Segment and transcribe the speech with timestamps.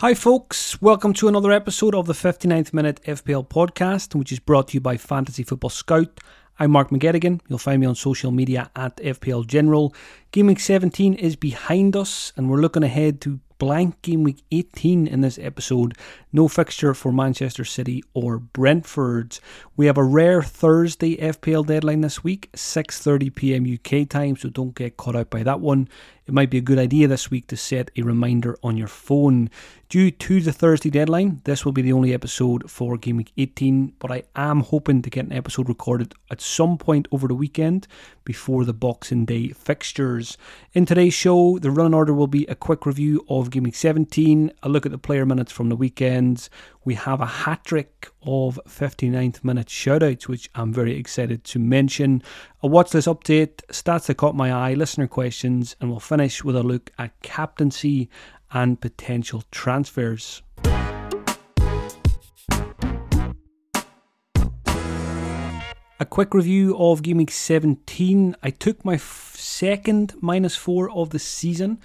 [0.00, 0.82] Hi, folks.
[0.82, 4.80] Welcome to another episode of the 59th Minute FPL podcast, which is brought to you
[4.82, 6.20] by Fantasy Football Scout.
[6.58, 7.40] I'm Mark McGettigan.
[7.48, 9.94] You'll find me on social media at FPL General.
[10.32, 15.06] Game week 17 is behind us, and we're looking ahead to blank game week 18
[15.06, 15.96] in this episode.
[16.30, 19.38] No fixture for Manchester City or Brentford.
[19.76, 23.64] We have a rare Thursday FPL deadline this week, 6:30 p.m.
[23.64, 25.88] UK time, so don't get caught out by that one.
[26.26, 29.48] It might be a good idea this week to set a reminder on your phone.
[29.88, 33.92] Due to the Thursday deadline, this will be the only episode for Game Week 18,
[34.00, 37.86] but I am hoping to get an episode recorded at some point over the weekend
[38.24, 40.36] before the Boxing Day fixtures.
[40.72, 44.50] In today's show, the running order will be a quick review of Game Week 17,
[44.64, 46.50] a look at the player minutes from the weekends.
[46.86, 52.22] We have a hat trick of 59th minute shoutouts, which I'm very excited to mention.
[52.62, 56.54] A watch list update, stats that caught my eye, listener questions, and we'll finish with
[56.54, 58.08] a look at captaincy
[58.52, 60.44] and potential transfers.
[65.98, 68.36] A quick review of Game Week 17.
[68.44, 71.80] I took my f- second minus four of the season,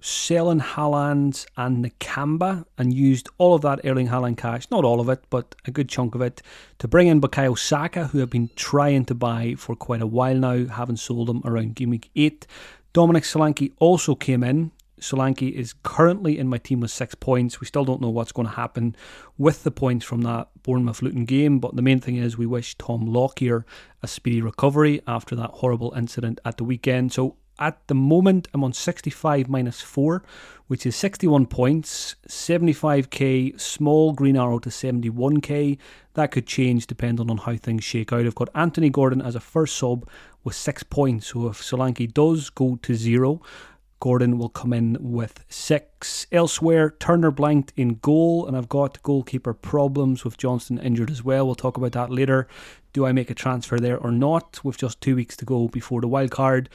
[0.00, 5.08] selling Haaland and Nakamba, and used all of that Erling Haaland cash, not all of
[5.08, 6.42] it, but a good chunk of it,
[6.78, 10.36] to bring in Bukayo Saka, who I've been trying to buy for quite a while
[10.36, 12.46] now, having sold him around Game Week 8.
[12.92, 14.72] Dominic Solanke also came in.
[15.00, 17.60] Solanke is currently in my team with six points.
[17.60, 18.94] We still don't know what's going to happen
[19.38, 22.76] with the points from that Bournemouth Luton game, but the main thing is we wish
[22.76, 23.64] Tom Lockyer
[24.02, 27.12] a speedy recovery after that horrible incident at the weekend.
[27.12, 30.22] So at the moment, I'm on 65 minus 4,
[30.66, 35.78] which is 61 points, 75k, small green arrow to 71k.
[36.14, 38.26] That could change depending on how things shake out.
[38.26, 40.08] I've got Anthony Gordon as a first sub
[40.42, 43.42] with 6 points, so if Solanke does go to 0,
[44.00, 46.26] Gordon will come in with six.
[46.32, 51.44] Elsewhere, Turner blanked in goal, and I've got goalkeeper problems with Johnston injured as well.
[51.44, 52.48] We'll talk about that later.
[52.94, 54.64] Do I make a transfer there or not?
[54.64, 56.70] With just two weeks to go before the wild card.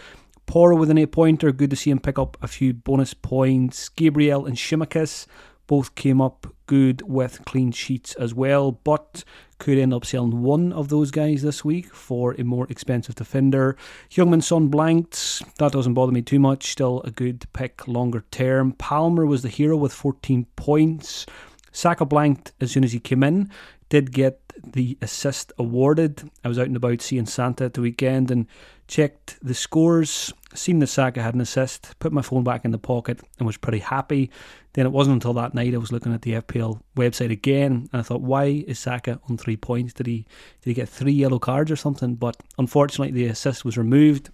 [0.46, 3.90] Porro with an eight pointer, good to see him pick up a few bonus points.
[3.90, 5.26] Gabriel and Tsimikas
[5.68, 9.24] both came up good with clean sheets as well, but
[9.58, 13.76] could end up selling one of those guys this week for a more expensive defender.
[14.10, 15.42] Heung-min Son blanked.
[15.58, 16.72] That doesn't bother me too much.
[16.72, 18.74] Still a good pick longer term.
[18.74, 21.26] Palmer was the hero with 14 points.
[21.76, 23.52] Saka blanked as soon as he came in.
[23.90, 26.32] Did get the assist awarded.
[26.44, 28.48] I was out and about seeing Santa at the weekend and
[28.88, 30.34] checked the scores.
[30.54, 32.00] Seen that Saka had an assist.
[32.00, 34.32] Put my phone back in the pocket and was pretty happy.
[34.74, 38.00] Then it wasn't until that night I was looking at the FPL website again, and
[38.00, 39.94] I thought, why is Saka on three points?
[39.94, 40.26] Did he
[40.62, 42.16] did he get three yellow cards or something?
[42.16, 44.30] But unfortunately, the assist was removed.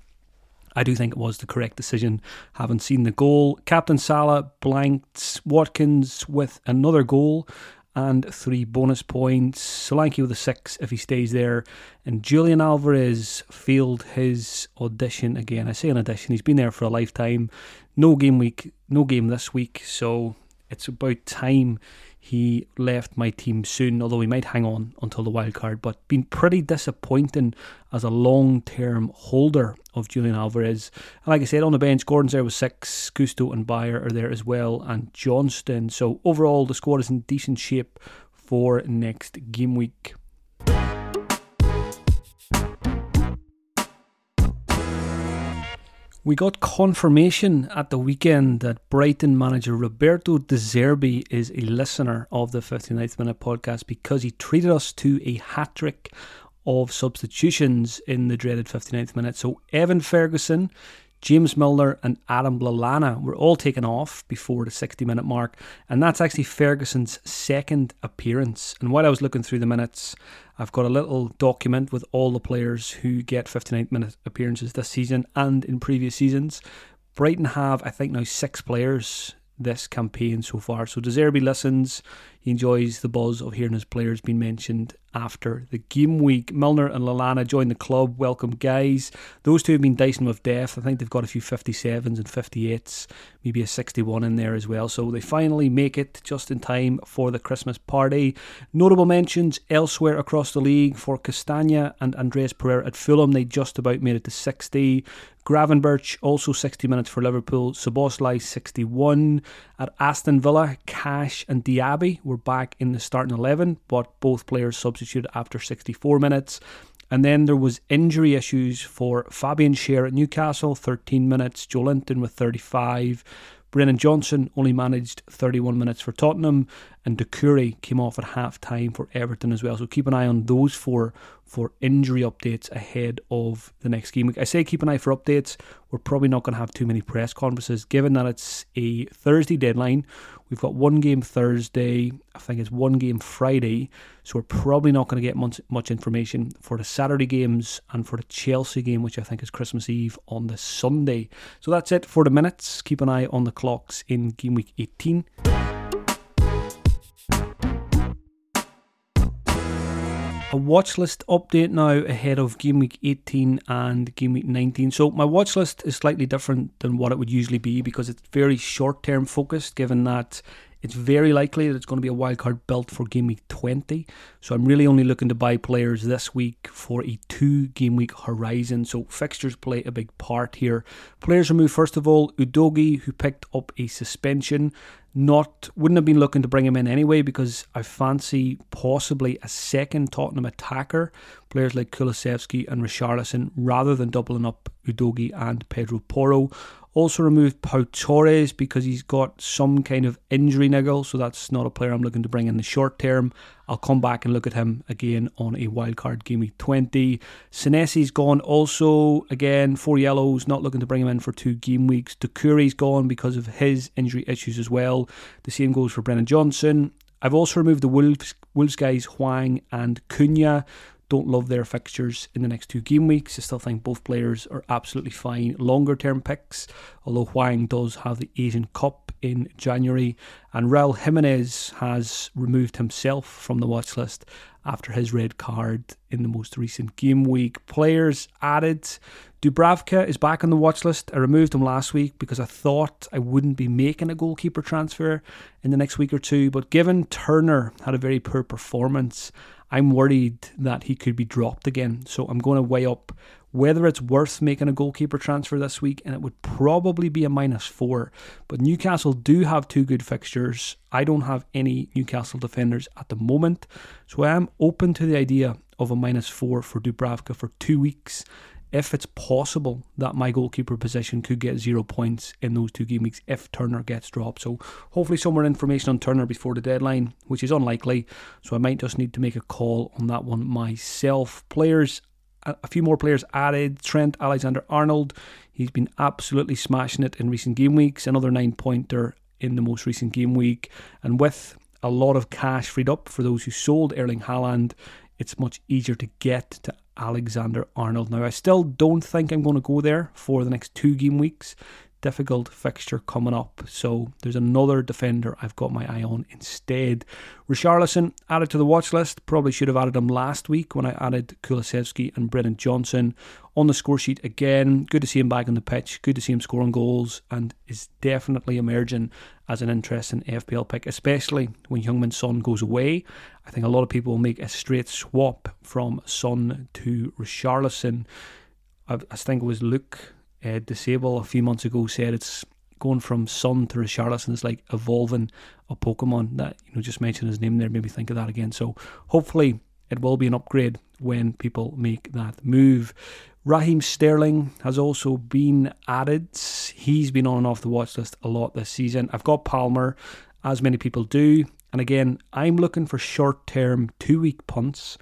[0.75, 2.21] I do think it was the correct decision.
[2.53, 3.59] Haven't seen the goal.
[3.65, 7.47] Captain Salah blanked Watkins with another goal
[7.95, 9.61] and three bonus points.
[9.61, 11.63] Solanke with a six if he stays there.
[12.05, 15.67] And Julian Alvarez failed his audition again.
[15.67, 17.49] I say an audition, he's been there for a lifetime.
[17.97, 20.35] No game week, no game this week, so
[20.69, 21.79] it's about time
[22.23, 25.81] he left my team soon, although he might hang on until the wild card.
[25.81, 27.55] But been pretty disappointing
[27.91, 30.91] as a long term holder of Julian Alvarez.
[31.25, 34.11] And like I said, on the bench, Gordon's there with six, Gusto and Beyer are
[34.11, 35.89] there as well, and Johnston.
[35.89, 37.99] So overall, the squad is in decent shape
[38.31, 40.13] for next game week.
[46.23, 52.27] We got confirmation at the weekend that Brighton manager Roberto De Zerbi is a listener
[52.31, 56.13] of the 59th Minute podcast because he treated us to a hat trick
[56.63, 59.35] of substitutions in the dreaded 59th minute.
[59.35, 60.69] So Evan Ferguson,
[61.21, 65.55] James Milner and Adam Lallana were all taken off before the 60 minute mark,
[65.87, 68.75] and that's actually Ferguson's second appearance.
[68.81, 70.15] And while I was looking through the minutes,
[70.57, 74.89] I've got a little document with all the players who get 59 minute appearances this
[74.89, 76.61] season and in previous seasons.
[77.15, 80.85] Brighton have, I think, now six players this campaign so far.
[80.85, 82.01] So De Zerbi listens,
[82.41, 86.53] he enjoys the buzz of hearing his players being mentioned after the game week.
[86.53, 88.17] Milner and Lallana join the club.
[88.17, 89.11] Welcome, guys.
[89.43, 90.77] Those two have been dicing with death.
[90.77, 93.07] I think they've got a few 57s and 58s,
[93.43, 94.89] maybe a 61 in there as well.
[94.89, 98.35] So they finally make it just in time for the Christmas party.
[98.73, 103.33] Notable mentions elsewhere across the league for Castagna and Andreas Pereira at Fulham.
[103.33, 105.05] They just about made it to 60.
[105.45, 107.73] Gravenberch also 60 minutes for Liverpool.
[107.73, 109.41] Szoboszlai 61.
[109.79, 114.77] At Aston Villa, Cash and Diaby were back in the starting 11, but both players
[114.77, 116.59] substituted after 64 minutes.
[117.11, 121.67] And then there was injury issues for Fabian Schär at Newcastle, 13 minutes.
[121.67, 123.23] Joelinton with 35.
[123.69, 126.67] Brennan Johnson only managed 31 minutes for Tottenham,
[127.05, 129.77] and Doucouré came off at half time for Everton as well.
[129.77, 131.13] So keep an eye on those four
[131.43, 134.37] for injury updates ahead of the next game week.
[134.37, 135.57] I say keep an eye for updates.
[135.89, 139.57] We're probably not going to have too many press conferences given that it's a Thursday
[139.57, 140.05] deadline.
[140.49, 143.89] We've got one game Thursday, I think it's one game Friday,
[144.23, 148.07] so we're probably not going to get much, much information for the Saturday games and
[148.07, 151.29] for the Chelsea game, which I think is Christmas Eve on the Sunday.
[151.61, 152.81] So that's it for the minutes.
[152.81, 155.80] Keep an eye on the clocks in game week 18.
[160.53, 164.91] A watch list update now ahead of game week 18 and game week 19.
[164.91, 168.21] So, my watch list is slightly different than what it would usually be because it's
[168.33, 170.41] very short term focused, given that
[170.81, 174.07] it's very likely that it's going to be a wildcard built for game week 20.
[174.41, 178.17] So I'm really only looking to buy players this week for a two game week
[178.17, 178.85] horizon.
[178.85, 180.83] So fixtures play a big part here.
[181.19, 184.73] Players removed first of all, Udogie, who picked up a suspension.
[185.13, 189.49] Not wouldn't have been looking to bring him in anyway because I fancy possibly a
[189.49, 191.11] second Tottenham attacker,
[191.49, 196.49] players like Kulusevski and Richarlison, rather than doubling up Udogie and Pedro Porro.
[196.93, 201.65] Also removed Pau Torres because he's got some kind of injury niggle, so that's not
[201.65, 203.31] a player I'm looking to bring in the short term.
[203.69, 207.21] I'll come back and look at him again on a wildcard game week 20.
[207.49, 211.87] Senesi's gone also, again, four yellows, not looking to bring him in for two game
[211.87, 212.13] weeks.
[212.15, 215.07] Doucouré's gone because of his injury issues as well.
[215.43, 216.91] The same goes for Brennan Johnson.
[217.21, 220.65] I've also removed the Wolves, Wolves guys, Hwang and Cunha.
[221.11, 223.37] Don't love their fixtures in the next two game weeks.
[223.37, 226.67] I still think both players are absolutely fine longer term picks,
[227.05, 230.15] although Hwang does have the Asian Cup in January.
[230.53, 234.23] And Raul Jimenez has removed himself from the watch list
[234.63, 237.65] after his red card in the most recent game week.
[237.65, 238.87] Players added.
[239.41, 241.11] Dubravka is back on the watch list.
[241.13, 245.21] I removed him last week because I thought I wouldn't be making a goalkeeper transfer
[245.61, 246.49] in the next week or two.
[246.51, 249.33] But given Turner had a very poor performance,
[249.71, 252.05] I'm worried that he could be dropped again.
[252.05, 253.13] So I'm going to weigh up
[253.51, 257.29] whether it's worth making a goalkeeper transfer this week, and it would probably be a
[257.29, 258.11] minus four.
[258.47, 260.77] But Newcastle do have two good fixtures.
[260.91, 263.67] I don't have any Newcastle defenders at the moment,
[264.07, 267.79] so I am open to the idea of a minus four for Dubravka for two
[267.79, 268.23] weeks
[268.71, 273.03] if it's possible that my goalkeeper position could get zero points in those two game
[273.03, 274.41] weeks if Turner gets dropped.
[274.41, 274.59] So
[274.91, 278.07] hopefully some more information on Turner before the deadline, which is unlikely.
[278.41, 281.47] So I might just need to make a call on that one myself.
[281.49, 282.01] Players
[282.45, 283.81] a few more players added.
[283.81, 285.13] Trent Alexander Arnold,
[285.51, 288.07] he's been absolutely smashing it in recent game weeks.
[288.07, 290.71] Another nine pointer in the most recent game week.
[291.03, 294.73] And with a lot of cash freed up for those who sold Erling Haaland,
[295.19, 298.09] it's much easier to get to Alexander Arnold.
[298.09, 301.17] Now, I still don't think I'm going to go there for the next two game
[301.17, 301.55] weeks
[302.01, 303.63] difficult fixture coming up.
[303.67, 307.05] So there's another defender I've got my eye on instead.
[307.49, 309.25] Richarlison added to the watch list.
[309.25, 313.15] Probably should have added him last week when I added Kulusevski and Brennan Johnson
[313.55, 314.85] on the score sheet again.
[314.85, 316.01] Good to see him back on the pitch.
[316.01, 319.11] Good to see him scoring goals and is definitely emerging
[319.47, 323.03] as an interesting FPL pick, especially when Heung-min Son goes away.
[323.45, 328.05] I think a lot of people will make a straight swap from Son to Richarlison.
[328.87, 332.45] I think it was Luke uh, Disable a few months ago said it's
[332.79, 335.31] going from Son to Richarlison is like evolving
[335.69, 336.37] a Pokemon.
[336.37, 338.51] That you know, just mention his name there made me think of that again.
[338.51, 338.75] So
[339.07, 342.93] hopefully it will be an upgrade when people make that move.
[343.43, 346.27] Raheem Sterling has also been added.
[346.75, 349.09] He's been on and off the watch list a lot this season.
[349.11, 349.95] I've got Palmer,
[350.43, 351.45] as many people do.
[351.71, 354.97] And again, I'm looking for short term two week punts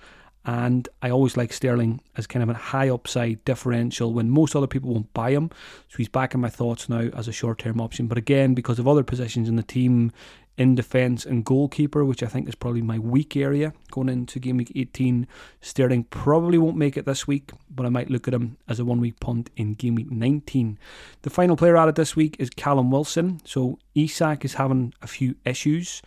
[0.50, 4.66] and I always like Sterling as kind of a high upside differential when most other
[4.66, 5.52] people won't buy him.
[5.90, 8.08] So he's back in my thoughts now as a short term option.
[8.08, 10.12] But again, because of other positions in the team,
[10.58, 14.58] in defence and goalkeeper, which I think is probably my weak area going into game
[14.58, 15.28] week 18,
[15.62, 18.86] Sterling probably won't make it this week, but I might look at him as a
[18.86, 20.80] one week punt in game week 19.
[21.22, 23.40] The final player added this week is Callum Wilson.
[23.46, 26.02] So Isak is having a few issues.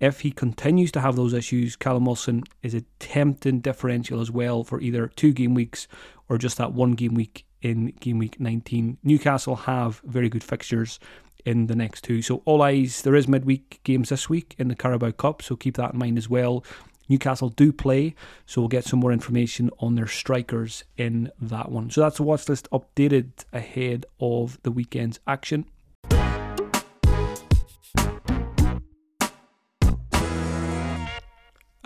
[0.00, 4.64] If he continues to have those issues, Callum Wilson is a tempting differential as well
[4.64, 5.86] for either two game weeks
[6.28, 8.98] or just that one game week in game week 19.
[9.02, 10.98] Newcastle have very good fixtures
[11.44, 12.22] in the next two.
[12.22, 15.76] So all eyes, there is midweek games this week in the Carabao Cup, so keep
[15.76, 16.64] that in mind as well.
[17.08, 18.14] Newcastle do play,
[18.46, 21.90] so we'll get some more information on their strikers in that one.
[21.90, 25.66] So that's the watch list updated ahead of the weekend's action.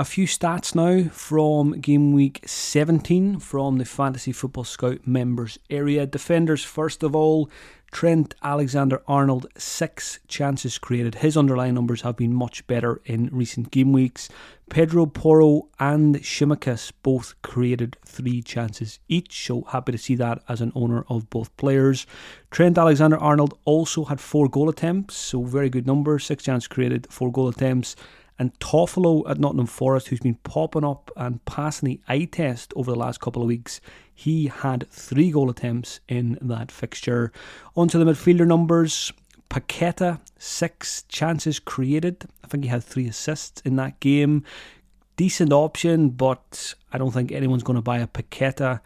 [0.00, 6.06] A few stats now from game week 17 from the Fantasy Football Scout members area.
[6.06, 7.50] Defenders, first of all,
[7.90, 11.16] Trent Alexander Arnold, six chances created.
[11.16, 14.28] His underlying numbers have been much better in recent game weeks.
[14.70, 20.60] Pedro Porro and Tsimikas both created three chances each, so happy to see that as
[20.60, 22.06] an owner of both players.
[22.52, 26.20] Trent Alexander Arnold also had four goal attempts, so very good number.
[26.20, 27.96] Six chances created, four goal attempts
[28.38, 32.90] and Toffolo at Nottingham Forest, who's been popping up and passing the eye test over
[32.90, 33.80] the last couple of weeks,
[34.14, 37.32] he had three goal attempts in that fixture.
[37.76, 39.12] Onto the midfielder numbers.
[39.50, 42.26] Paqueta, six chances created.
[42.44, 44.44] I think he had three assists in that game.
[45.16, 48.80] Decent option, but I don't think anyone's going to buy a Paqueta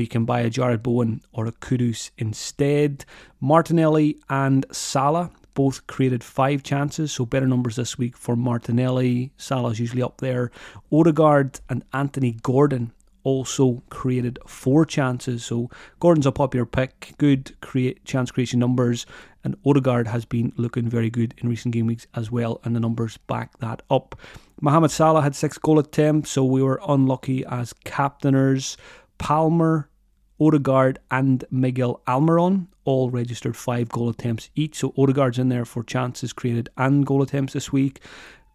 [0.00, 3.04] you can buy a Jarrod Bowen or a Kudus instead.
[3.40, 9.32] Martinelli and Salah both created five chances, so better numbers this week for Martinelli.
[9.36, 10.52] Salah's usually up there.
[10.92, 12.92] Odegaard and Anthony Gordon
[13.24, 17.12] also created four chances, so Gordon's a popular pick.
[17.18, 19.04] Good create chance creation numbers,
[19.42, 22.80] and Odegaard has been looking very good in recent game weeks as well, and the
[22.80, 24.14] numbers back that up.
[24.60, 28.76] Mohamed Salah had six goal attempts, so we were unlucky as captainers.
[29.18, 29.90] Palmer
[30.40, 34.76] Odegaard and Miguel Almiron all registered five goal attempts each.
[34.76, 38.00] So Odegaard's in there for chances created and goal attempts this week.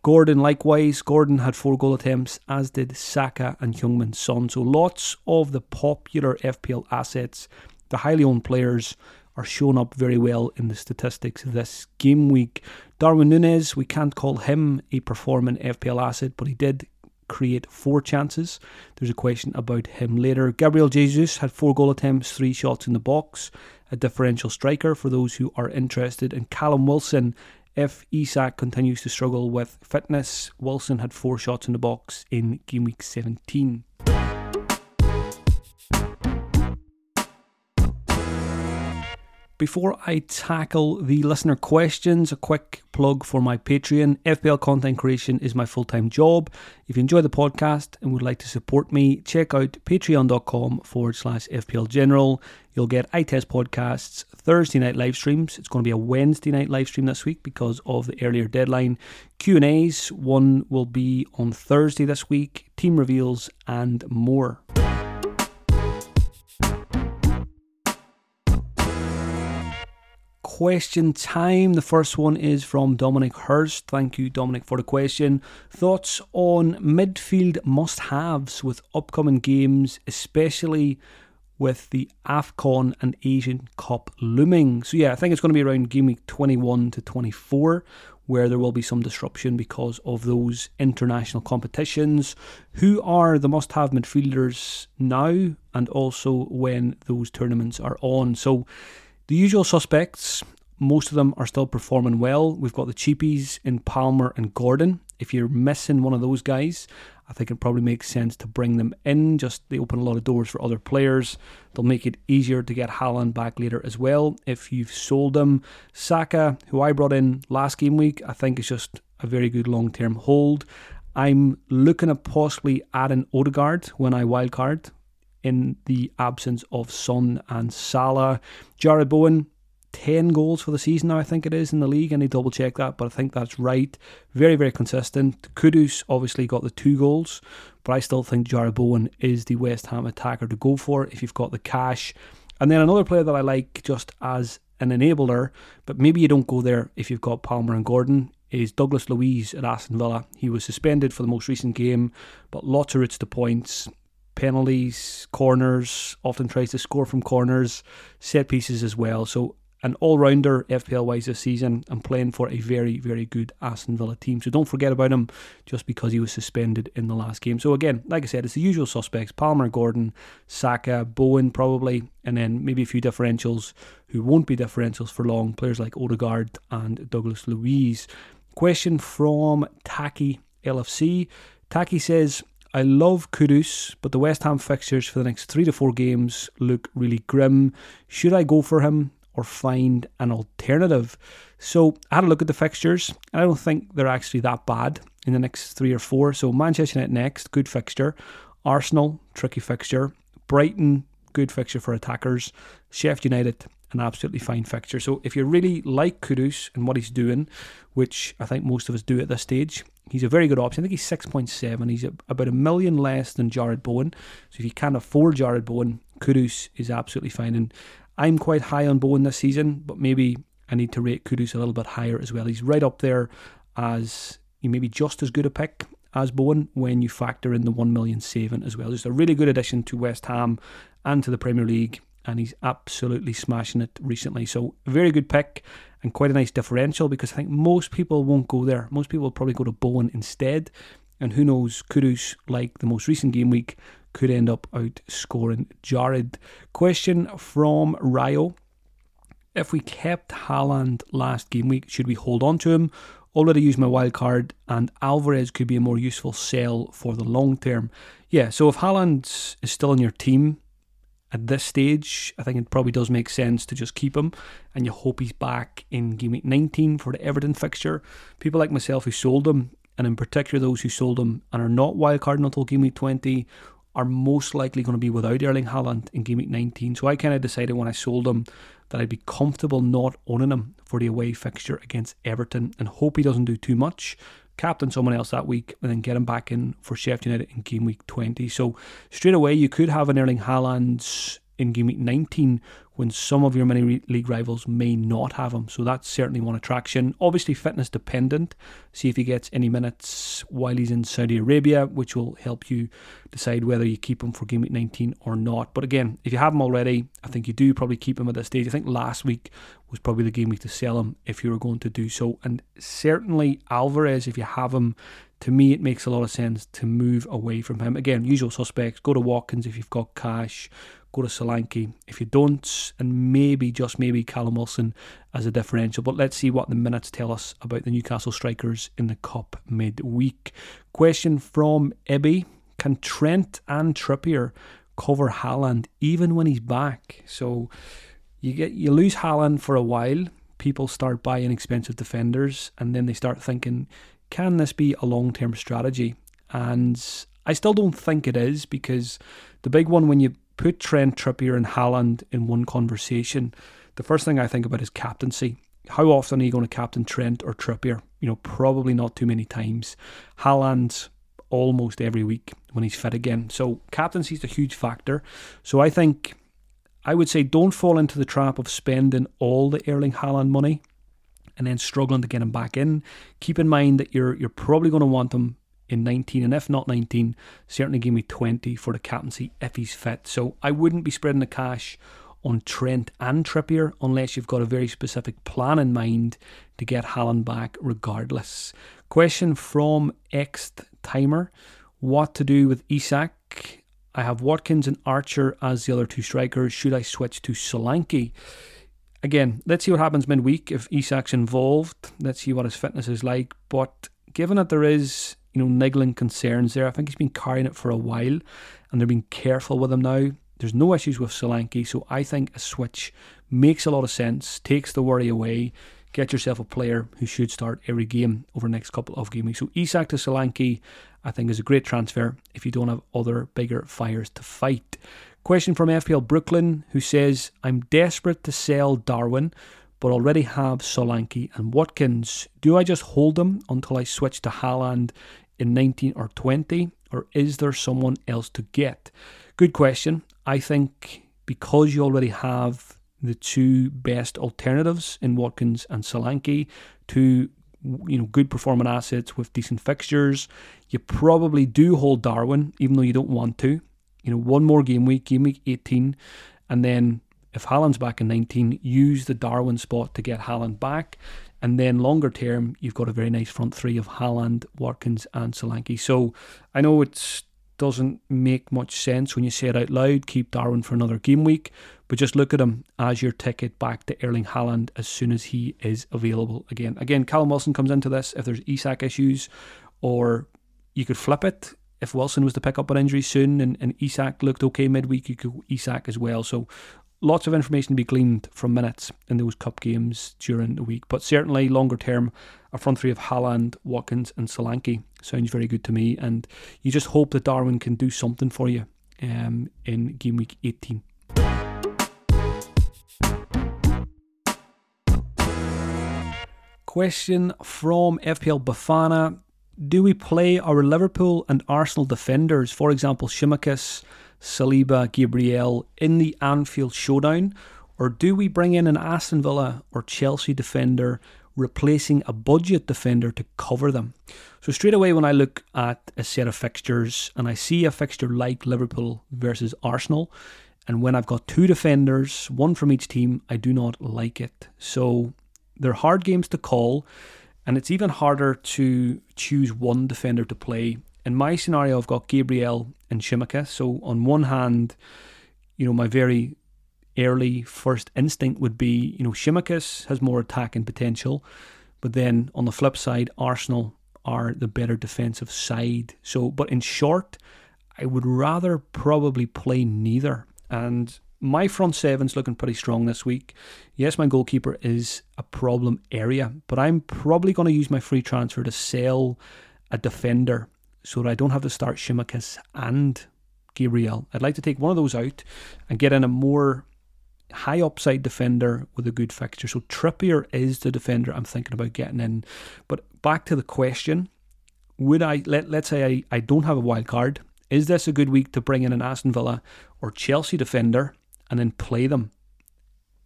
[0.01, 1.01] Gordon likewise.
[1.01, 4.49] Gordon had four goal attempts, as did Saka and Heung-min Son.
[4.49, 7.47] So lots of the popular FPL assets,
[7.89, 8.97] the highly owned players,
[9.35, 12.63] are showing up very well in the statistics this game week.
[12.99, 16.85] Darwin Nunez, we can't call him a performing FPL asset, but he did
[17.33, 18.59] create four chances.
[18.95, 20.51] There's a question about him later.
[20.51, 23.49] Gabriel Jesus had four goal attempts, three shots in the box,
[23.91, 26.31] a differential striker for those who are interested.
[26.31, 27.33] And Callum Wilson,
[27.75, 32.59] if Isak continues to struggle with fitness, Wilson had four shots in the box in
[32.67, 33.83] game week 17.
[39.63, 44.17] Before I tackle the listener questions, a quick plug for my Patreon.
[44.25, 46.50] FPL content creation is my full time job.
[46.89, 51.15] If you enjoy the podcast and would like to support me, check out patreon.com forward
[51.15, 52.41] slash FPL General.
[52.74, 55.58] You'll get eye test podcasts, Thursday night live streams.
[55.58, 58.50] It's going to be a Wednesday night live stream this week because of the earlier
[58.50, 58.98] deadline.
[59.39, 64.60] Q&As, one will be on Thursday this week, team reveals and more.
[70.57, 71.74] Question time.
[71.74, 73.88] The first one is from Dominic Hurst.
[73.88, 75.41] Thank you, Dominic, for the question.
[75.72, 81.00] Thoughts on midfield must haves with upcoming games, especially
[81.57, 84.83] with the AFCON and Asian Cup looming.
[84.83, 87.83] So, yeah, I think it's going to be around game week 21 to 24
[88.25, 92.36] where there will be some disruption because of those international competitions.
[92.74, 98.36] Who are the must have midfielders now and also when those tournaments are on?
[98.36, 98.67] So,
[99.27, 100.44] the usual suspects
[100.80, 102.56] Most of them are still performing well.
[102.56, 105.00] We've got the cheapies in Palmer and Gordon.
[105.20, 106.88] If you're missing one of those guys,
[107.30, 109.38] I think it probably makes sense to bring them in.
[109.38, 111.38] Just they open a lot of doors for other players.
[111.74, 115.62] They'll make it easier to get Haaland back later as well if you've sold them.
[115.94, 119.68] Saka, who I brought in last game week, I think is just a very good
[119.68, 120.65] long term hold.
[121.15, 124.89] I'm looking at possibly adding Odegaard when I wildcard
[125.43, 128.39] in the absence of Son and Salah.
[128.79, 129.47] Jarrod Bowen,
[129.91, 132.12] 10 goals for the season now, I think it is, in the league.
[132.12, 133.95] I need to double check that, but I think that's right.
[134.33, 135.53] Very, very consistent.
[135.55, 137.41] Kudus obviously got the two goals,
[137.83, 141.21] but I still think Jarrod Bowen is the West Ham attacker to go for if
[141.21, 142.13] you've got the cash.
[142.59, 145.51] And then another player that I like just as an enabler,
[145.85, 149.53] but maybe you don't go there if you've got Palmer and Gordon, is Douglas Luiz
[149.53, 150.25] at Aston Villa.
[150.38, 152.12] He was suspended for the most recent game,
[152.51, 153.88] but lots of routes to points
[154.43, 157.81] penalties, corners, often tries to score from corners,
[158.19, 159.25] set pieces as well.
[159.25, 163.95] So an all-rounder FPL wise this season and playing for a very, very good Aston
[163.95, 164.41] Villa team.
[164.41, 165.29] So don't forget about him
[165.65, 167.57] just because he was suspended in the last game.
[167.57, 170.13] So again, like I said, it's the usual suspects: Palmer, Gordon,
[170.45, 173.71] Saka, Bowen, probably, and then maybe a few differentials
[174.07, 175.53] who won't be differentials for long.
[175.53, 178.09] Players like Odegaard and Douglas Luiz.
[178.55, 181.29] Question from Taki LFC.
[181.69, 182.43] Taki says.
[182.74, 186.50] I love Kudus, but the West Ham fixtures for the next three to four games
[186.60, 187.74] look really grim.
[188.08, 189.12] Should I go for him?
[189.36, 191.18] or find an alternative.
[191.58, 194.65] So I had a look at the fixtures, and I don't think they're actually that
[194.65, 196.34] bad in the next three or four.
[196.34, 198.15] So Manchester United next, good fixture.
[198.65, 200.13] Arsenal, tricky fixture.
[200.48, 202.51] Brighton, good fixture for attackers.
[202.92, 205.00] Sheffield United, an absolutely fine fixture.
[205.00, 207.48] So if you really like Kudus and what he's doing,
[207.94, 210.83] which I think most of us do at this stage, he's a very good option.
[210.83, 211.89] I think he's 6.7.
[211.89, 214.13] He's about a million less than Jarrod Bowen.
[214.50, 217.55] So if you can't afford Jarrod Bowen, Kudus is absolutely fine.
[217.55, 217.74] And
[218.17, 220.38] I'm quite high on Bowen this season, but maybe
[220.69, 222.45] I need to rate Kudus a little bit higher as well.
[222.45, 223.29] He's right up there
[223.75, 227.63] as he may be just as good a pick as Bowen when you factor in
[227.63, 228.91] the 1 million saving as well.
[228.91, 230.60] Just a really good addition to West Ham
[231.03, 234.45] and to the Premier League, and he's absolutely smashing it recently.
[234.45, 235.63] So, very good pick
[236.03, 238.88] and quite a nice differential because I think most people won't go there.
[238.91, 240.69] Most people will probably go to Bowen instead.
[241.19, 243.77] And who knows, Kudus, like the most recent game week,
[244.12, 246.36] could end up outscoring Jarrod.
[246.74, 248.55] Question from Ryo.
[249.55, 252.92] If we kept Haaland last game week, should we hold on to him?
[253.35, 257.24] Already used my wild card, and Alvarez could be a more useful sell for the
[257.24, 257.89] long term.
[258.29, 260.57] Yeah, so if Haaland is still in your team
[261.33, 264.31] at this stage, I think it probably does make sense to just keep him,
[264.75, 268.03] and you hope he's back in game week 19 for the Everton fixture.
[268.39, 271.69] People like myself who sold him, and in particular those who sold him and are
[271.69, 273.48] not wildcard until game week 20,
[273.96, 276.96] are most likely going to be without Erling Haaland in game week 19.
[276.96, 278.46] So I kind of decided when I sold him
[278.89, 283.17] that I'd be comfortable not owning him for the away fixture against Everton and hope
[283.17, 284.17] he doesn't do too much.
[284.57, 287.61] Captain someone else that week and then get him back in for Sheffield United in
[287.61, 288.48] game week 20.
[288.50, 288.75] So
[289.09, 292.61] straight away, you could have an Erling Haaland in game week 19
[292.96, 295.68] when some of your mini league rivals may not have him.
[295.68, 297.16] So that's certainly one attraction.
[297.20, 298.55] Obviously, fitness dependent.
[298.92, 302.89] See if he gets any minutes while he's in Saudi Arabia, which will help you
[303.31, 305.74] decide whether you keep him for game week 19 or not.
[305.74, 308.35] But again, if you have him already, I think you do probably keep him at
[308.35, 308.68] this stage.
[308.68, 309.50] I think last week
[309.89, 312.37] was probably the game week to sell him if you were going to do so.
[312.44, 314.96] And certainly Alvarez, if you have him,
[315.39, 317.98] to me, it makes a lot of sense to move away from him.
[317.98, 319.00] Again, usual suspects.
[319.01, 320.70] Go to Watkins if you've got cash
[321.13, 321.93] go to Solanke.
[322.07, 324.93] If you don't, and maybe, just maybe, Callum Wilson
[325.33, 326.03] as a differential.
[326.03, 329.61] But let's see what the minutes tell us about the Newcastle strikers in the Cup
[329.69, 330.51] midweek.
[330.91, 332.45] Question from Ebby
[332.77, 334.51] Can Trent and Trippier
[334.97, 337.23] cover Haaland even when he's back?
[337.25, 337.69] So
[338.41, 340.25] you get you lose Haaland for a while.
[340.57, 343.87] People start buying expensive defenders, and then they start thinking,
[344.29, 346.15] can this be a long term strategy?
[346.49, 346.99] And
[347.45, 349.19] I still don't think it is because
[349.63, 353.53] the big one when you put Trent, Trippier, and Haaland in one conversation,
[353.96, 355.57] the first thing I think about is captaincy.
[355.89, 358.01] How often are you going to captain Trent or Trippier?
[358.20, 359.98] You know, probably not too many times.
[360.39, 361.09] Haaland
[361.50, 363.50] almost every week when he's fit again.
[363.50, 365.22] So captaincy is a huge factor.
[365.61, 366.33] So I think
[367.05, 370.81] I would say don't fall into the trap of spending all the Erling Haaland money
[371.57, 373.03] and then struggling to get him back in.
[373.39, 375.57] Keep in mind that you're you're probably going to want him
[375.94, 377.36] in 19, and if not 19,
[377.68, 380.27] certainly give me 20 for the captaincy if he's fit.
[380.27, 381.98] So I wouldn't be spreading the cash
[382.44, 386.38] on Trent and Trippier unless you've got a very specific plan in mind
[386.77, 388.74] to get Haaland back regardless.
[389.10, 391.51] Question from X Timer
[392.00, 393.84] What to do with Isak?
[394.16, 396.74] I have Watkins and Archer as the other two strikers.
[396.74, 398.32] Should I switch to Solanke?
[399.24, 402.12] again, let's see what happens midweek if Isak's involved.
[402.20, 403.53] Let's see what his fitness is like.
[403.70, 407.66] But given that there is, you know, niggling concerns there, I think he's been carrying
[407.66, 408.39] it for a while
[408.92, 410.31] and they're being careful with him now.
[410.59, 413.13] There's no issues with Solanke, so I think a switch
[413.50, 415.74] makes a lot of sense, takes the worry away.
[416.13, 419.46] Get yourself a player who should start every game over the next couple of game
[419.46, 419.59] weeks.
[419.59, 420.79] So Isak to Solanke,
[421.24, 424.98] I think, is a great transfer if you don't have other bigger fires to fight.
[425.44, 429.51] Question from FPL Brooklyn, who says, I'm desperate to sell Darwin,
[430.00, 432.48] but already have Solanke and Watkins.
[432.61, 435.11] Do I just hold them until I switch to Haaland
[435.59, 439.11] in 19 or 20, or is there someone else to get?
[439.57, 440.24] Good question.
[440.46, 446.68] I think because you already have the two best alternatives in Watkins and Solanke,
[447.07, 447.50] two
[448.07, 450.48] you know good performing assets with decent fixtures,
[450.89, 453.81] you probably do hold Darwin, even though you don't want to
[454.24, 456.16] you know, one more game week, game week 18,
[456.70, 457.22] and then
[457.53, 461.20] if Haaland's back in 19, use the Darwin spot to get Haaland back.
[461.63, 465.53] And then longer term, you've got a very nice front three of Haaland, Watkins, and
[465.53, 465.97] Solanke.
[465.97, 466.33] So
[466.75, 467.43] I know it
[467.77, 471.45] doesn't make much sense when you say it out loud, keep Darwin for another game
[471.45, 471.71] week,
[472.09, 475.45] but just look at him as your ticket back to Erling Haaland as soon as
[475.45, 476.97] he is available again.
[476.99, 479.47] Again, Callum Wilson comes into this if there's Isak issues,
[480.01, 480.47] or
[480.93, 481.73] you could flip it
[482.03, 485.29] if Wilson was to pick up an injury soon and, and Isak looked okay midweek,
[485.29, 486.43] you could Isak as well.
[486.43, 486.67] So
[487.24, 491.07] lots of information to be gleaned from minutes in those cup games during the week.
[491.07, 492.31] But certainly longer term,
[492.74, 496.18] a front three of Haaland, Watkins, and Solanke sounds very good to me.
[496.18, 496.46] And
[496.81, 498.86] you just hope that Darwin can do something for you
[499.22, 501.01] um, in game week 18.
[506.86, 509.40] Question from FPL Bafana
[509.88, 514.03] do we play our Liverpool and Arsenal defenders, for example, Tsimikas,
[514.44, 517.53] Saliba, Gabriel, in the Anfield showdown?
[517.98, 521.22] Or do we bring in an Aston Villa or Chelsea defender
[521.56, 524.14] replacing a budget defender to cover them?
[524.60, 527.92] So, straight away, when I look at a set of fixtures and I see a
[527.92, 530.29] fixture like Liverpool versus Arsenal,
[530.88, 534.68] and when I've got two defenders, one from each team, I do not like it.
[534.77, 535.34] So,
[535.77, 537.06] they're hard games to call.
[537.66, 540.98] And it's even harder to choose one defender to play.
[541.25, 543.68] In my scenario, I've got Gabriel and Tsimikas.
[543.68, 544.96] So on one hand,
[545.77, 546.55] you know, my very
[547.18, 551.44] early first instinct would be, you know, Tsimikas has more attacking potential.
[552.01, 556.16] But then on the flip side, Arsenal are the better defensive side.
[556.22, 557.38] So, but in short,
[557.98, 560.46] I would rather probably play neither.
[560.70, 563.53] And my front seven's looking pretty strong this week.
[563.96, 568.22] Yes, my goalkeeper is a problem area, but I'm probably going to use my free
[568.22, 569.38] transfer to sell
[569.92, 570.68] a defender
[571.03, 573.25] so that I don't have to start Tsimikas and
[573.75, 574.27] Gabriel.
[574.33, 575.44] I'd like to take one of those out
[575.89, 576.85] and get in a more
[577.51, 579.68] high upside defender with a good fixture.
[579.68, 582.44] So Trippier is the defender I'm thinking about getting in.
[582.87, 584.29] But back to the question,
[584.98, 587.42] would I let let's say I, I don't have a wild card.
[587.70, 589.61] Is this a good week to bring in an Aston Villa
[590.01, 591.16] or Chelsea defender
[591.50, 592.31] and then play them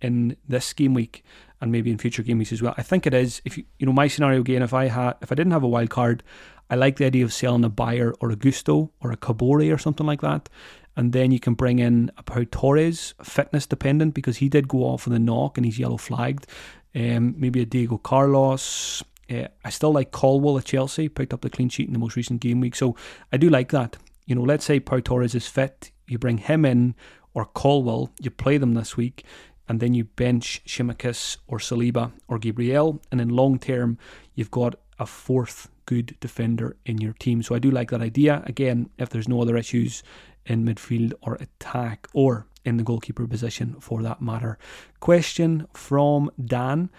[0.02, 1.24] in this game week
[1.62, 2.76] and maybe in future game weeks as well.
[2.78, 3.41] I think it is.
[3.46, 5.67] If you you know my scenario again, if I had if I didn't have a
[5.67, 6.24] wild card,
[6.70, 9.78] I like the idea of selling a Beyer or a Gusto or a Kabore or
[9.78, 10.50] something like that.
[10.96, 14.80] And then you can bring in a Pau Torres, fitness dependent, because he did go
[14.80, 16.48] off on the knock and he's yellow flagged.
[16.96, 19.04] Um, maybe a Diego Carlos.
[19.30, 22.15] Uh, I still like Colwill at Chelsea, picked up the clean sheet in the most
[22.15, 22.76] recent game week.
[22.76, 22.96] So
[23.32, 23.98] I do like that.
[24.26, 26.96] You know, let's say Pau Torres is fit, you bring him in
[27.34, 29.24] or Colwill, you play them this week,
[29.68, 33.98] and then you bench Tsimikas or Saliba or Gabriel, and in long term,
[34.36, 37.42] you've got a fourth good defender in your team.
[37.42, 38.44] So I do like that idea.
[38.46, 40.04] Again, if there's no other issues
[40.46, 44.58] in midfield or attack or in the goalkeeper position for that matter.
[45.00, 46.90] Question from Dan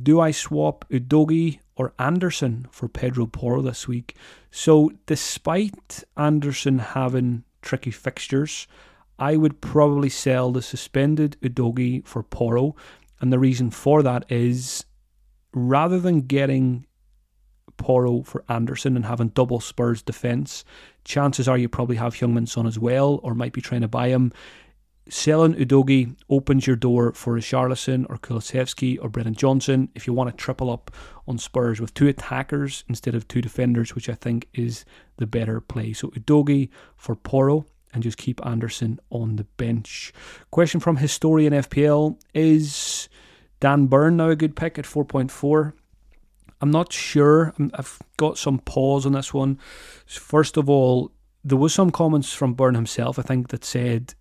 [0.00, 4.16] Do I swap Udogie or Anderson for Pedro Porro this week?
[4.50, 8.66] So, despite Anderson having tricky fixtures,
[9.18, 12.76] I would probably sell the suspended Udogie for Porro.
[13.20, 14.84] And the reason for that is
[15.52, 16.86] rather than getting
[17.76, 20.64] Porro for Anderson and having double Spurs defence,
[21.04, 24.08] chances are you probably have Heung-min Son as well, or might be trying to buy
[24.08, 24.32] him.
[25.08, 30.28] Selling Udogie opens your door for Richarlison or Kulusevski or Brennan Johnson if you want
[30.30, 30.90] to triple up
[31.26, 34.84] on Spurs with two attackers instead of two defenders, which I think is
[35.16, 35.94] the better play.
[35.94, 40.12] So Udogie for Porro and just keep Anderson on the bench.
[40.50, 43.08] Question from Historian FPL Is
[43.60, 45.72] Dan Burn now a good pick at 4.4?
[46.60, 47.54] I'm not sure.
[47.74, 49.58] I've got some pause on this one.
[50.06, 51.12] First of all,
[51.44, 54.14] there was some comments from Burn himself, I think, that said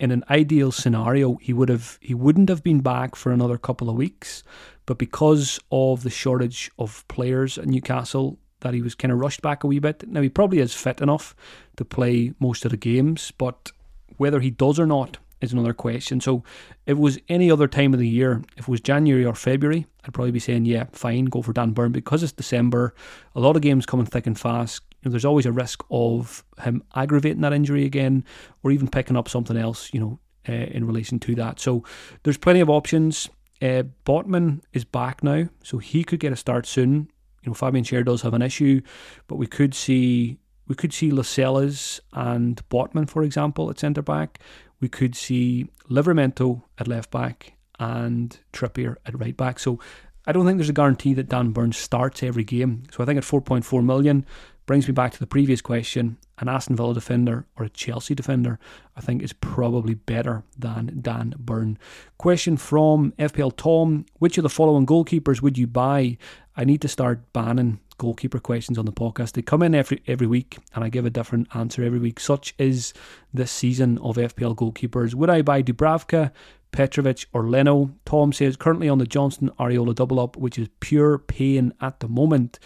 [0.00, 3.88] in an ideal scenario, he would have he wouldn't have been back for another couple
[3.88, 4.42] of weeks,
[4.86, 9.42] but because of the shortage of players at Newcastle, that he was kind of rushed
[9.42, 10.08] back a wee bit.
[10.08, 11.36] Now he probably is fit enough
[11.76, 13.70] to play most of the games, but
[14.16, 16.20] whether he does or not is another question.
[16.20, 16.42] So
[16.86, 19.86] if it was any other time of the year, if it was January or February,
[20.04, 22.94] I'd probably be saying, yeah, fine, go for Dan Burn because it's December.
[23.34, 24.82] A lot of games coming thick and fast.
[25.02, 28.24] You know, there's always a risk of him aggravating that injury again,
[28.62, 29.92] or even picking up something else.
[29.92, 31.60] You know, uh, in relation to that.
[31.60, 31.84] So
[32.22, 33.28] there's plenty of options.
[33.62, 37.08] Uh, Botman is back now, so he could get a start soon
[37.44, 38.80] you know, Fabian Schär does have an issue,
[39.28, 44.38] but we could see we could see Lascelles and Botman, for example, at centre back.
[44.80, 49.58] We could see Livramento at left back and Trippier at right back.
[49.58, 49.78] So
[50.26, 52.84] I don't think there's a guarantee that Dan Burns starts every game.
[52.90, 54.24] So I think at 4.4 million
[54.66, 56.16] brings me back to the previous question.
[56.38, 58.58] An Aston Villa defender or a Chelsea defender,
[58.96, 61.78] I think is probably better than Dan Burn.
[62.18, 66.18] Question from FPL Tom: Which of the following goalkeepers would you buy?
[66.56, 69.32] I need to start banning goalkeeper questions on the podcast.
[69.32, 72.18] They come in every every week, and I give a different answer every week.
[72.18, 72.92] Such is
[73.32, 75.14] this season of FPL goalkeepers.
[75.14, 76.32] Would I buy Dubravka,
[76.72, 77.94] Petrovic, or Leno?
[78.04, 82.08] Tom says currently on the Johnston Areola double up, which is pure pain at the
[82.08, 82.58] moment.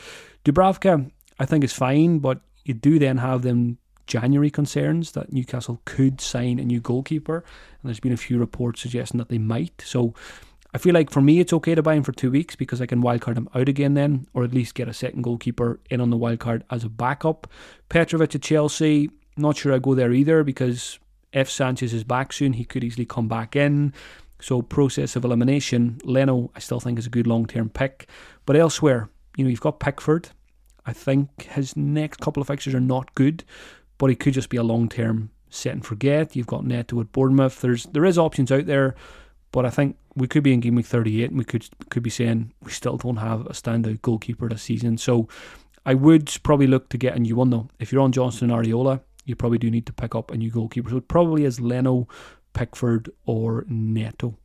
[0.44, 5.81] Dubravka, I think is fine, but you do then have them January concerns that Newcastle
[5.85, 9.83] could sign a new goalkeeper, and there's been a few reports suggesting that they might.
[9.85, 10.14] So
[10.74, 12.87] I feel like for me, it's okay to buy him for two weeks because I
[12.87, 16.11] can wildcard him out again then, or at least get a second goalkeeper in on
[16.11, 17.46] the wildcard as a backup.
[17.88, 20.98] Petrovic at Chelsea, not sure I go there either because
[21.33, 23.92] if Sanchez is back soon, he could easily come back in.
[24.40, 28.09] So, process of elimination, Leno, I still think is a good long term pick.
[28.46, 30.31] But elsewhere, you know, you've got Pickford.
[30.88, 33.44] I think his next couple of fixtures are not good,
[33.98, 36.35] but he could just be a long term set and forget.
[36.35, 37.61] You've got Neto at Bournemouth.
[37.61, 38.94] There's there is options out there.
[39.53, 42.09] But I think we could be in game week 38 and we could could be
[42.09, 44.96] saying we still don't have a standout goalkeeper this season.
[44.96, 45.29] So
[45.85, 47.68] I would probably look to get a new one though.
[47.79, 50.88] If you're on Johnston Areola, you probably do need to pick up a new goalkeeper.
[50.88, 52.09] So it probably is Leno,
[52.55, 54.38] Pickford, or Neto.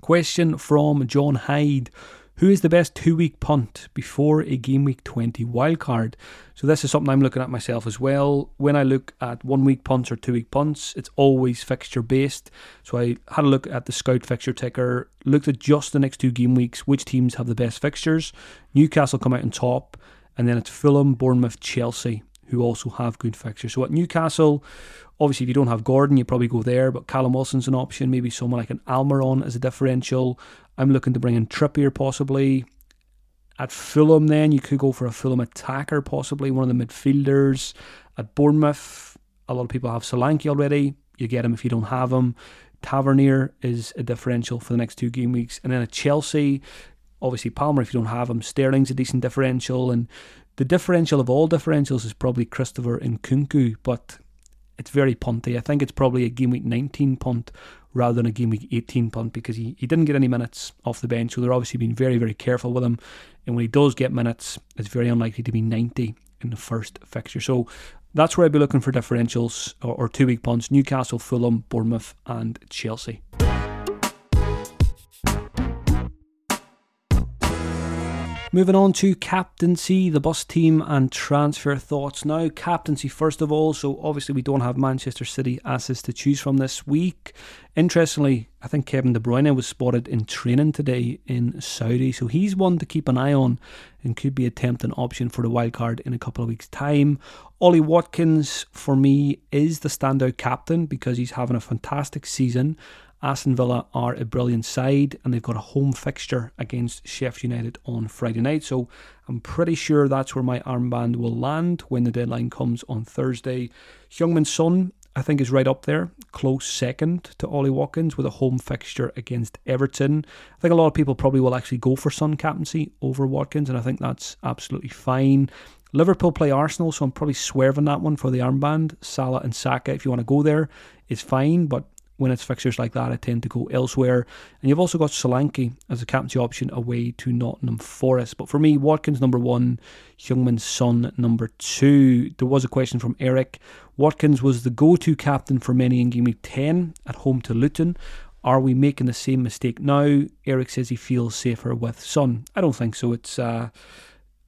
[0.00, 1.90] Question from John Hyde
[2.36, 6.14] who is the best two week punt before a game week 20 wildcard?
[6.54, 8.50] So, this is something I'm looking at myself as well.
[8.58, 12.50] When I look at one week punts or two week punts, it's always fixture based.
[12.82, 16.18] So, I had a look at the Scout fixture ticker, looked at just the next
[16.18, 18.32] two game weeks, which teams have the best fixtures.
[18.74, 19.96] Newcastle come out on top,
[20.36, 23.72] and then it's Fulham, Bournemouth, Chelsea who also have good fixtures.
[23.72, 24.64] So at Newcastle,
[25.20, 28.10] obviously if you don't have Gordon, you probably go there, but Callum Wilson's an option,
[28.10, 30.38] maybe someone like an Almiron as a differential.
[30.78, 32.64] I'm looking to bring in Trippier possibly.
[33.58, 37.72] At Fulham, then you could go for a Fulham attacker, possibly one of the midfielders.
[38.18, 39.16] At Bournemouth,
[39.48, 40.94] a lot of people have Solanke already.
[41.16, 42.34] You get him if you don't have him.
[42.82, 45.60] Tavernier is a differential for the next two game weeks.
[45.64, 46.60] And then at Chelsea,
[47.22, 48.42] obviously Palmer if you don't have him.
[48.42, 49.90] Sterling's a decent differential.
[49.90, 50.08] And
[50.56, 54.18] the differential of all differentials is probably Christopher Nkunku, but
[54.78, 55.56] it's very punty.
[55.56, 57.52] I think it's probably a game week 19 punt
[57.94, 61.00] rather than a game week 18 punt because he, he didn't get any minutes off
[61.00, 61.34] the bench.
[61.34, 62.98] So they're obviously being very, very careful with him.
[63.46, 66.98] And when he does get minutes, it's very unlikely to be 90 in the first
[67.04, 67.40] fixture.
[67.40, 67.66] So
[68.14, 72.14] that's where I'd be looking for differentials or, or two week punts Newcastle, Fulham, Bournemouth,
[72.26, 73.22] and Chelsea.
[78.56, 82.24] Moving on to captaincy, the bus team, and transfer thoughts.
[82.24, 83.74] Now, captaincy first of all.
[83.74, 87.34] So, obviously, we don't have Manchester City assets to choose from this week.
[87.76, 92.12] Interestingly, I think Kevin De Bruyne was spotted in training today in Saudi.
[92.12, 93.58] So, he's one to keep an eye on
[94.02, 96.68] and could be a tempting option for the wild card in a couple of weeks'
[96.68, 97.18] time.
[97.60, 102.78] Ollie Watkins, for me, is the standout captain because he's having a fantastic season
[103.26, 107.76] Aston Villa are a brilliant side and they've got a home fixture against Sheffield United
[107.84, 108.62] on Friday night.
[108.62, 108.88] So
[109.26, 113.70] I'm pretty sure that's where my armband will land when the deadline comes on Thursday.
[114.10, 118.30] Heung-min Son, I think, is right up there, close second to Ollie Watkins with a
[118.30, 120.24] home fixture against Everton.
[120.56, 123.68] I think a lot of people probably will actually go for Son captaincy over Watkins,
[123.68, 125.50] and I think that's absolutely fine.
[125.92, 128.94] Liverpool play Arsenal, so I'm probably swerving that one for the armband.
[129.00, 130.68] Salah and Saka, if you want to go there,
[131.08, 131.86] is fine, but
[132.16, 134.26] when it's fixtures like that, I tend to go elsewhere.
[134.60, 138.36] And you've also got Solanke as a captaincy option away to Nottingham Forest.
[138.36, 139.78] But for me, Watkins number one,
[140.18, 142.30] Heung-min Son number two.
[142.38, 143.58] There was a question from Eric.
[143.96, 147.96] Watkins was the go-to captain for many in game week 10 at home to Luton.
[148.44, 150.22] Are we making the same mistake now?
[150.46, 152.44] Eric says he feels safer with Son.
[152.54, 153.12] I don't think so.
[153.12, 153.70] It's uh,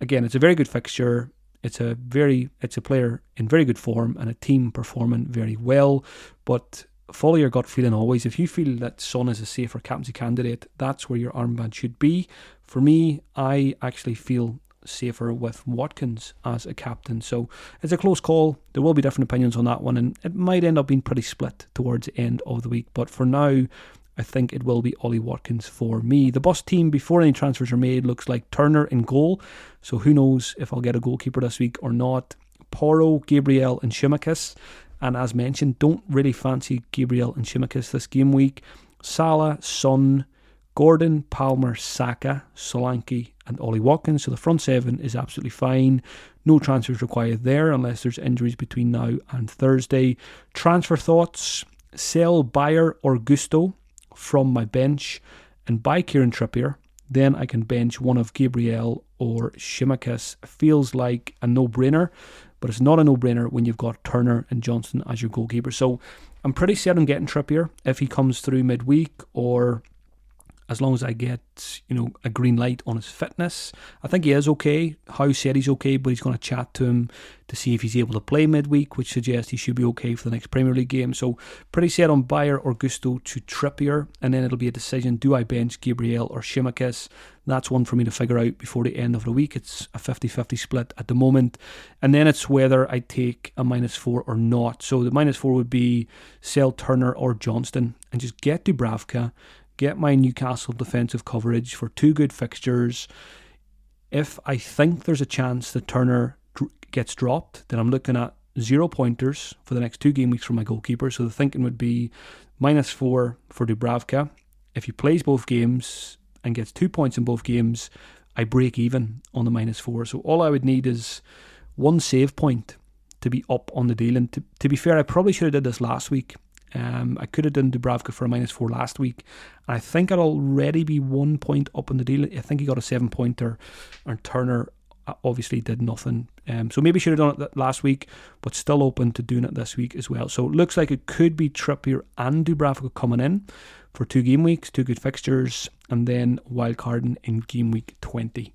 [0.00, 1.32] again, it's a very good fixture.
[1.62, 5.56] It's a very, it's a player in very good form and a team performing very
[5.56, 6.04] well.
[6.44, 8.26] But follow your gut feeling always.
[8.26, 11.98] If you feel that Son is a safer captaincy candidate, that's where your armband should
[11.98, 12.28] be.
[12.62, 17.20] For me, I actually feel safer with Watkins as a captain.
[17.20, 17.48] So
[17.82, 18.58] it's a close call.
[18.72, 21.22] There will be different opinions on that one, and it might end up being pretty
[21.22, 22.86] split towards the end of the week.
[22.94, 23.66] But for now,
[24.16, 26.30] I think it will be Ollie Watkins for me.
[26.30, 29.40] The boss team, before any transfers are made, looks like Turner in goal.
[29.80, 32.34] So who knows if I'll get a goalkeeper this week or not.
[32.70, 34.54] Porro, Gabriel, and Tsimikas.
[35.00, 38.62] And as mentioned, don't really fancy Gabriel and Tsimikas this game week.
[39.02, 40.24] Salah, Son,
[40.74, 44.24] Gordon, Palmer, Saka, Solanke, and Ollie Watkins.
[44.24, 46.02] So the front seven is absolutely fine.
[46.44, 50.16] No transfers required there unless there's injuries between now and Thursday.
[50.54, 53.74] Transfer thoughts sell Beyer or Gusto
[54.14, 55.20] from my bench
[55.66, 56.76] and buy Kieran Trippier.
[57.10, 60.36] Then I can bench one of Gabriel or Tsimikas.
[60.46, 62.10] Feels like a no brainer,
[62.60, 65.70] but it's not a no brainer when you've got Turner and Johnstone as your goalkeeper.
[65.70, 66.00] So
[66.44, 69.82] I'm pretty on getting Trippier if he comes through midweek or
[70.68, 73.72] as long as I get, you know, a green light on his fitness.
[74.02, 74.96] I think he is okay.
[75.08, 77.10] Howe said he's okay, but he's going to chat to him
[77.48, 80.24] to see if he's able to play midweek, which suggests he should be okay for
[80.28, 81.14] the next Premier League game.
[81.14, 81.38] So
[81.72, 85.34] pretty set on Beyer or Gusto to Trippier, and then it'll be a decision: do
[85.34, 87.08] I bench Gabriel or Tsimikas?
[87.46, 89.56] That's one for me to figure out before the end of the week.
[89.56, 91.56] It's a 50-50 split at the moment,
[92.02, 94.82] and then it's whether I take a minus four or not.
[94.82, 96.08] So the minus four would be
[96.42, 99.32] sell Turner or Johnstone and just get Dubravka
[99.78, 103.08] get my Newcastle defensive coverage for two good fixtures.
[104.10, 106.36] If I think there's a chance that Turner
[106.90, 110.52] gets dropped, then I'm looking at zero pointers for the next two game weeks for
[110.52, 111.10] my goalkeeper.
[111.10, 112.10] So the thinking would be
[112.58, 114.28] minus four for Dubravka.
[114.74, 117.90] If he plays both games and gets two points in both games,
[118.36, 120.04] I break even on the minus four.
[120.04, 121.22] So all I would need is
[121.76, 122.76] one save point
[123.20, 124.16] to be up on the deal.
[124.16, 126.34] And to, to be fair, I probably should have did this last week
[126.74, 129.24] um, I could have done Dubravka for a minus four last week.
[129.66, 132.24] I think I'd already be one point up in the deal.
[132.24, 133.58] I think he got a seven pointer,
[134.06, 134.68] and Turner
[135.06, 136.28] uh, obviously did nothing.
[136.46, 138.08] Um, so maybe should have done it last week,
[138.40, 140.28] but still open to doing it this week as well.
[140.28, 143.46] So it looks like it could be Trippier and Dubravka coming in
[143.94, 148.54] for two game weeks, two good fixtures, and then wildcarding in game week 20.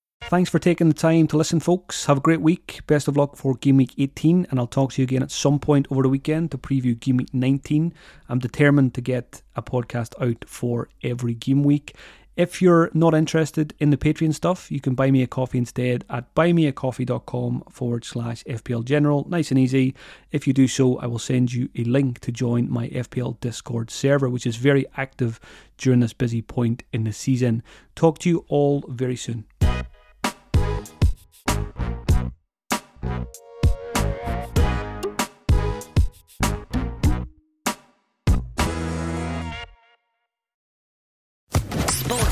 [0.29, 2.05] Thanks for taking the time to listen, folks.
[2.05, 2.79] Have a great week.
[2.87, 5.59] Best of luck for Game Week 18, and I'll talk to you again at some
[5.59, 7.93] point over the weekend to preview Game Week 19.
[8.29, 11.95] I'm determined to get a podcast out for every game week.
[12.37, 16.05] If you're not interested in the Patreon stuff, you can buy me a coffee instead
[16.09, 19.27] at buymeacoffee.com forward slash FPL General.
[19.27, 19.93] Nice and easy.
[20.31, 23.91] If you do so, I will send you a link to join my FPL Discord
[23.91, 25.41] server, which is very active
[25.77, 27.63] during this busy point in the season.
[27.95, 29.45] Talk to you all very soon.